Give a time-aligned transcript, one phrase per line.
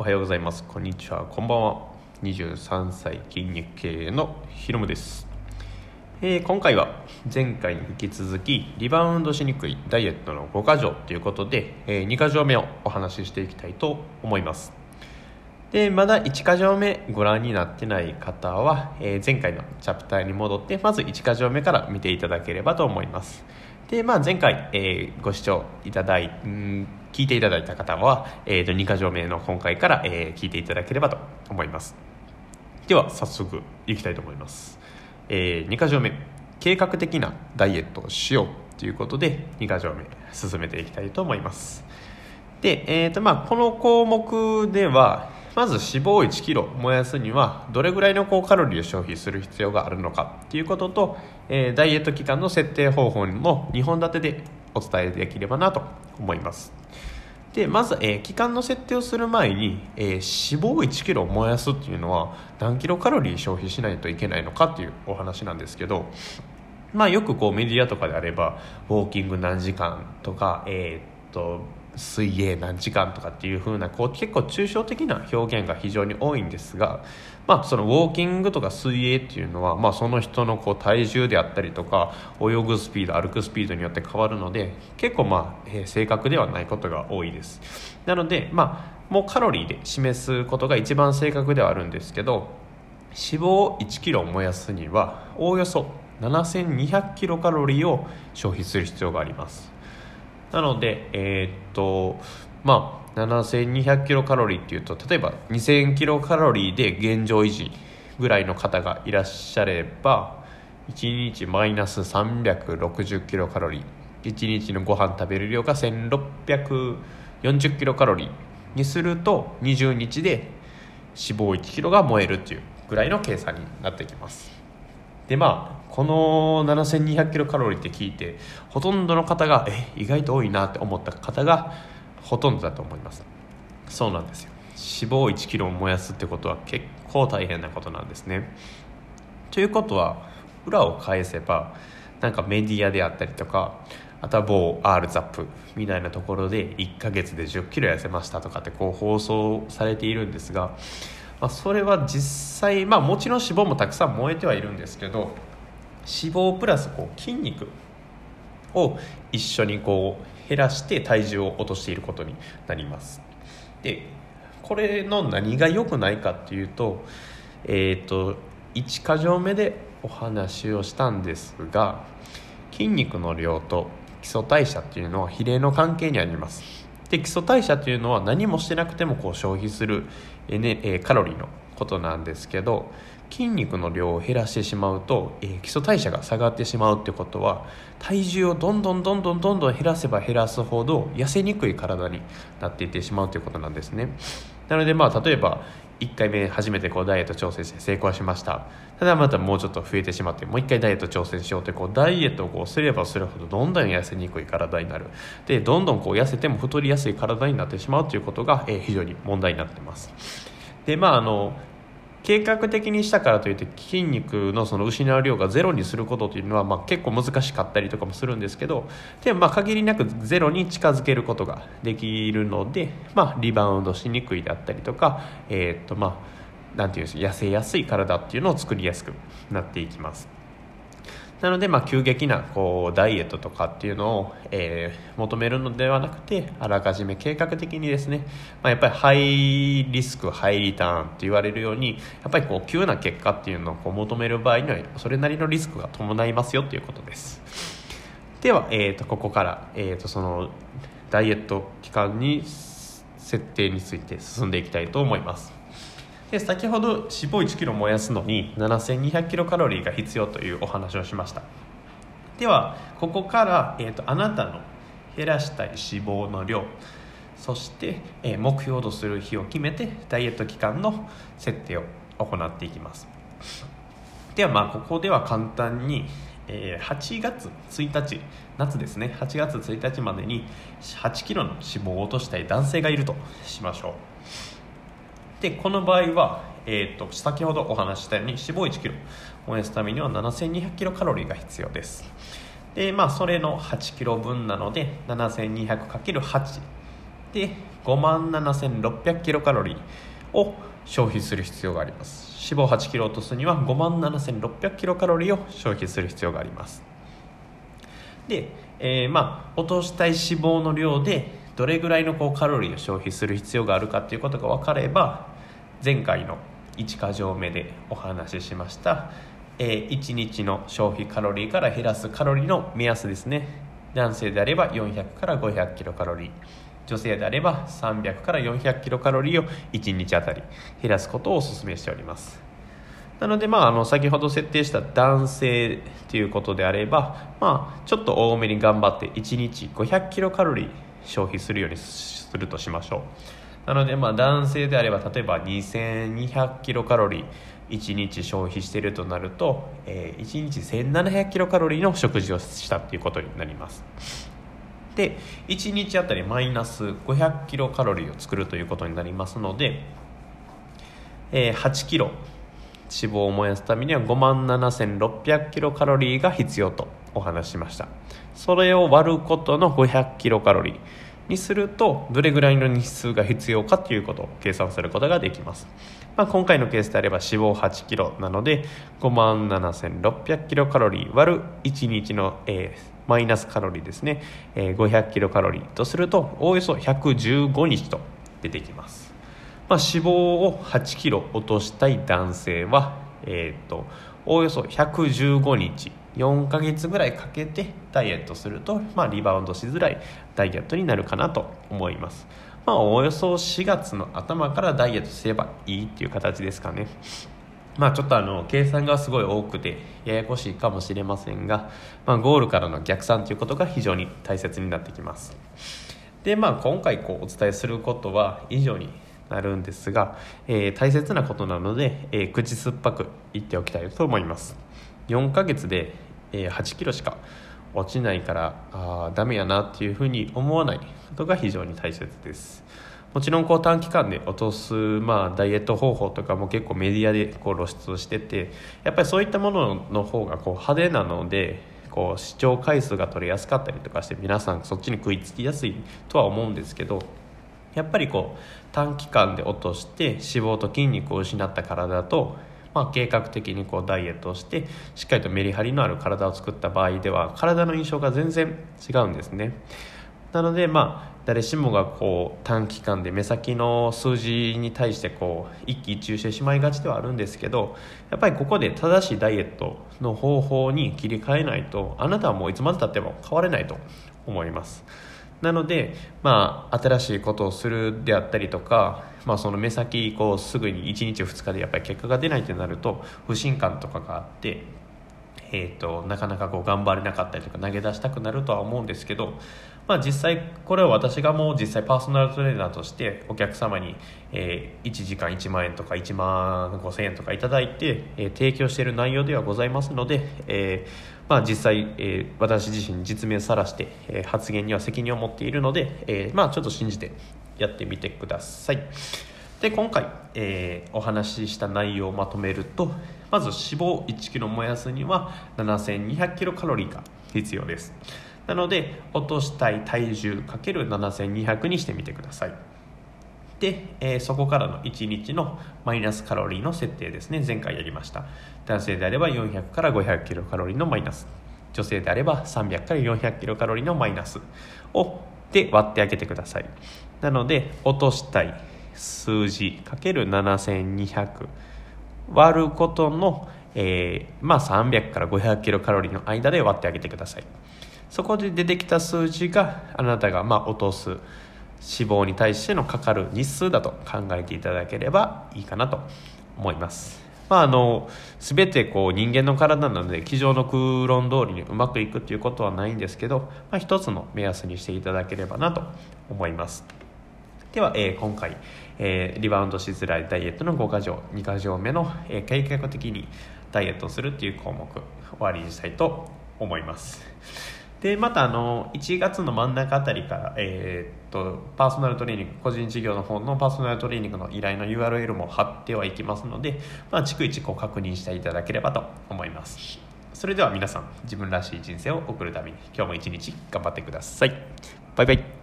[0.00, 0.64] おはようございます。
[0.64, 1.26] こんにちは。
[1.26, 1.82] こんばんは。
[2.22, 5.26] 23歳筋肉経営のひろむです、
[6.22, 14.72] えー今回は前回に引き続きリバウンドしにくいダイエットの5箇条ということで、え2箇条目をお話ししていきたいと思います。
[15.70, 23.44] でまだ1箇条目ご覧になってない方は、えー前回のチャプターに戻ってまず1箇条目から見ていただければと思います。
[23.90, 31.94] で、まあ、前回、えーご視聴いただいん聞いていただいた方は、えーと2箇条目の今回から、えー聞いていただければと思います。
[32.86, 34.78] では早速いきたいと思います、
[35.28, 36.12] え2箇条目
[36.58, 41.84] 計画的なダイエットをしようということで2箇条目進めていきたいと思います。
[42.60, 51.16] で、えーとまあ、この項目ではまず脂肪を1キロ燃やすにはどれぐらいの高カロリーを消費する必要があるのかっていうことと、
[51.48, 55.82] えーダイエット期間の設定方法も2本立てでお伝えできればなと
[56.18, 56.72] 思います。
[57.52, 66.06] でまず、えー期間の設定をする前に、えー脂肪を1キロ燃やすっていうのは何キロカロリー消費しないといけないのかっていうお話なんですけど
[66.92, 68.58] まあ、よくこうメディアとかであれば
[68.88, 71.60] ウォーキング何時間とか、えーっと
[71.96, 77.04] 水泳何時間とかっていう風なこう結構抽象的な表現が非常に多いんですが、
[77.46, 87.60] まあ、そのウォーキングとか水泳っていうのは、まあ、その人のこう体重であったりとか泳ぐスピード歩くスピードによって変わるので結構まあ、え正確ではないことが多いです。
[88.06, 92.48] なのでまあもうカロリーで示すことが一番正確ではあるんですけど
[93.10, 99.79] 脂肪を1キロ燃やすにはおおよそ7200キロカロリーを消費する必要があります。
[100.52, 102.18] なのでえーっと
[102.64, 107.70] まあ7200キロカロリーっていうと例えば2000キロカロリーで現状維持
[108.18, 110.44] ぐらいの方がいらっしゃれば
[110.90, 113.84] 1日マイナス360キロカロリー。
[114.22, 118.30] 1日のご飯食べる量が1640キロカロリー
[118.74, 120.48] にすると20日で
[121.16, 124.59] 脂肪1キロが燃えるっていうぐらいの計算になってきます。
[125.30, 128.36] でまあこの7200キロカロリーって聞いて
[128.68, 131.72] ほとんどの方がえ意外と多いなって思った方が
[132.20, 133.24] ほとんどだと思います。
[133.88, 134.50] そうなんですよ。
[134.70, 138.50] 脂肪1キロを燃やすってことは結構大変なことなんですね。
[139.52, 140.28] ということは
[140.66, 141.76] 裏を返せば
[142.20, 143.78] なんかメディアであったりとか
[144.20, 150.76] あとは某 R ザップみたいなところで1ヶ月で1 0キロ痩せましたとかってこう放送されているんですが、
[151.40, 155.34] まあ、それは実際、まあ、もちろん脂肪もたくさん燃えてはいるんですけど
[156.00, 157.68] 脂肪プラスこう筋肉
[158.74, 158.98] を
[159.32, 162.34] 一緒にこう減らして体重を落としていることに
[162.66, 163.20] なります。
[163.82, 164.06] で
[164.62, 167.02] これの何が良くないかっていうと
[167.64, 168.36] えっ、と
[168.74, 172.04] 1箇条目でお話をしたんですが
[172.70, 173.88] 筋肉の量と
[174.22, 176.62] 基礎代謝っていうのは比例の関係にあります。
[177.10, 180.04] で基礎代謝っていうのは何もしてなくてもこう消費する
[180.50, 182.90] エネ、えカロリーのことなんですけど
[183.30, 187.66] 筋肉の量を減らしてしまうと、えー基礎代謝が下がってしまうってことは
[187.98, 192.20] 体重をどんどんどんどんどんどん減らせば減らすほど痩せにくい体に
[192.60, 194.08] なっていってしまうということなんですね。
[194.68, 195.62] なのでまあ例えば
[196.00, 198.66] 1回目初めてこうダイエット挑戦して成功しました。
[198.98, 205.06] ただまたもうちょっと増えてしまってもう1回ダイエット挑戦しようってこうダイエットをこうすればするほどどんどん痩せにくい体になる。
[205.46, 210.12] でどんどんこう痩せても太りやすい体になってしまうということが、えー非常に問題になってます。
[210.86, 211.52] でまああの
[212.22, 218.88] 計画的にしたからといって筋肉のその失う量がゼロにすることというのはまあ結構難しかったりとかもするんですけど
[219.22, 226.20] でもまあ限りなくゼロに近づけることができるので、まあ、リバウンドしにくいだったりとか、えっとま
[226.74, 229.12] あ、なんていうんです痩せやすい体っていうのを作りやすく
[229.50, 230.39] なっていきます。
[231.40, 238.26] なので、まあ、急激なこうダイエットとかっていうのを、えー求めるのではなくてあらかじめ計画的にですね、
[238.62, 247.40] まあ、やっぱりハイリスクハイリターンって言われるようにやっぱりこう急な結果っていうのをこう求める場合にはそれなりのリスクが伴いますよっていうことです。
[248.40, 250.50] では、えー、とここから、えー、とその
[251.10, 252.42] ダイエット期間に
[253.18, 255.59] 設定について進んでいきたいと思います。
[256.30, 261.42] で先ほど脂肪1キロ燃やすのに7200キロカロリーが必要というお話をしました。
[262.38, 264.60] ではここから、えー、とあなたの
[265.16, 266.64] 減らしたい脂肪の量
[267.36, 271.84] そして、えー目標とする日を決めてダイエット期間の設定を
[272.18, 273.08] 行っていきます。
[274.34, 276.04] ではまあここでは簡単に、
[276.48, 278.20] えー8月1日
[278.56, 279.16] 夏ですね。
[279.18, 280.44] 8月1日までに
[280.80, 284.59] 8キロの脂肪を落としたい男性がいるとしましょう。
[285.40, 288.94] でこの場合は、えー、と先ほどお話したように脂肪1キロ。
[289.46, 292.04] 燃やすためには7200キロカロリーが必要です。
[292.74, 296.60] でまあそれの8キロ分なので 7200×8
[297.32, 297.50] で
[297.84, 300.54] 5万7600キロカロリーを
[300.84, 302.30] 消費する必要があります。
[302.54, 306.82] 脂肪8キロ落とすには5万7600キロカロリーを消費する必要があります。
[308.28, 308.48] で、
[308.78, 315.29] えー、まあ落としたい脂肪の量でどれぐらいのこうカロリーを消費する必要があるかっていうことが分かれば
[315.82, 316.36] 前回の
[316.76, 319.10] 1か条目でお話ししました、
[319.58, 323.48] えー、1日の消費カロリーから減らすカロリーの目安ですね。
[323.94, 326.30] 男性であれば400から500キロカロリー。
[326.86, 330.42] 女性であれば300から400キロカロリーを1日あたり
[330.82, 332.42] 減らすことをお勧めしております。
[333.18, 335.78] なので、まあ、あの先ほど設定した男性
[336.08, 340.68] ということであれば、まあ、ちょっと多めに頑張って1日500キロカロリー
[341.04, 343.39] 消費するようにするとしましょう。
[343.70, 353.84] なので、まあ、男性であれば例えば2200キロカロリー1日消費しているとなると、えー、1日1700キロカロリーの食事をしたということになります。
[354.96, 359.84] で1日あたりマイナス500キロカロリーを作るということになりますので、
[361.30, 362.06] えー、8キロ
[362.90, 367.86] 脂肪を燃やすためには5万7600キロカロリーが必要とお話ししました。
[368.34, 371.09] それを割ることの500キロカロリー。
[371.30, 375.66] にするとどれぐらいの日数が必要かということを計算することができます、
[376.16, 378.64] まあ、今回のケースであれば脂肪8キロなので
[379.00, 384.22] 5万7600キロカロリー割る1日の、えー、マイナスカロリーですね、
[384.54, 388.00] えー、500キロカロリーとするとおおよそ115日と
[388.42, 389.14] 出てきます、
[389.68, 393.86] まあ、脂肪を8キロ落としたい男性は、えーと、
[394.26, 400.00] おおよそ115日4ヶ月ぐらいかけてダイエットすると、まあ、リバウンドしづらい
[400.34, 402.26] ダイエットになるかなと思います。
[402.66, 406.88] まあ、おおよそ4月の頭からダイエットすればいいっていう形ですかね。
[407.78, 411.70] まあちょっとあの計算がすごい多くてややこしいかもしれませんが、
[412.04, 415.36] まあ、ゴールからの逆算ということが非常に大切になってきます。
[416.24, 418.90] でまあ今回こうお伝えすることは以上に
[419.30, 420.18] なるんですが、
[420.48, 424.56] えー、大切なことなので、えー、口酸っぱく言っておきたいと思います。
[425.10, 425.92] 4ヶ月で、
[426.32, 427.18] 8キロしか
[427.74, 430.84] 落ちないからあダメやなっていうふうに思わないこ
[431.16, 432.64] とが非常に大切です。
[433.12, 438.52] もちろんこう短期間で落とす、まあ、ダイエット方法とかも結構メディアでこう露出してて
[438.84, 441.60] やっぱりそういったものの方がこう派手なので
[441.90, 445.74] こう視聴回数が取れやすかったりとかして皆さんそっちに食いつきやすい
[446.08, 447.02] とは思うんですけど
[447.74, 448.38] やっぱりこう
[448.70, 452.36] 短期間で落として脂肪と筋肉を失った体と
[452.74, 458.56] まあ、計画的にこうダイエットをしてしっかりとメリハリのある体を作った場合では体の印象が全然
[458.88, 459.52] 違うんですね。
[460.32, 467.76] なのでまあ誰しもがこう短期間で目先の数字に対してこう一喜一憂してしまいがちではあるんですけど
[468.10, 473.76] やっぱりここで正しいダイエットの方法に切り替えないとあなたはもういつまでたっても変われないと
[474.26, 474.84] 思います。
[475.42, 484.62] なので、まあ、新しいことをするであったりとか、まあ、その目先こうすぐに1日2日でやっぱり結果が出ないってなると不信感とかがあって、
[485.52, 489.34] えーと、なかなかこう頑張れなかったりとか投げ出したくなるとは思うんですけど、
[489.88, 493.96] まあ、実際これは私がもう実際パーソナルトレーナーとしてお客様に、
[494.32, 507.12] えー、1時間1万円とか1万5000円とかいただいて、えー、提供している内容ではございますので、えーまあ、実際、えー、私自身実名さらして、えー、発言には責任を持っているので、えー、まあ、ちょっと信じて
[507.60, 508.82] やってみてください。
[509.60, 512.90] で今回、えー、お話しした内容をまとめると
[513.30, 517.92] まず脂肪 1kg 燃やすには 7200kcal が必要です。
[518.46, 522.54] なので落としたい体重 ×7200 にしてみてください。
[523.60, 527.44] で、えー、そこからの1日のマイナスカロリーの設定ですね。
[527.46, 528.24] 前回やりました。
[528.64, 531.28] 男性であれば400から500キロカロリーのマイナス。
[531.74, 534.40] 女性であれば300から400キロカロリーのマイナス
[534.94, 535.20] を
[535.52, 536.64] で割ってあげてください。
[537.20, 538.54] なので落としたい
[538.94, 541.48] 数字かける7200
[542.32, 547.44] 割ることの、えー、まあ、300から500キロカロリーの間で割ってあげてください。
[548.08, 551.20] そこで出てきた数字があなたがまあ落とす脂
[551.80, 556.00] 肪に対してのかかる日数だと考えていただければいいかなと
[556.58, 557.20] 思います。
[557.48, 558.08] まあ、あの
[558.38, 565.82] 全てこう人間の体なので机上の空論通りにうまくいくということはないんですけど、まあ、一つの目安にしていただければなと
[566.30, 566.99] 思います。
[567.72, 568.56] では、えー、今回、
[568.98, 573.28] えー、リバウンドしづらいダイエットの5か条2か条目の、えー、計画的に
[573.70, 575.02] ダイエットするっていう項目終
[575.38, 577.20] わりにしたいと思います。
[578.00, 589.98] でまたあの1月の真ん中あたりから、えー、っとパーソナルトレーニング個人事業の方のパーソナルトレーニングの依頼の URL も貼ってはいきますので、まあ、逐一こう確認していただければと思います。
[590.32, 594.50] それでは皆さん自分らしい人生を送るために今日も一日頑張ってください。
[595.14, 595.59] バイバイ。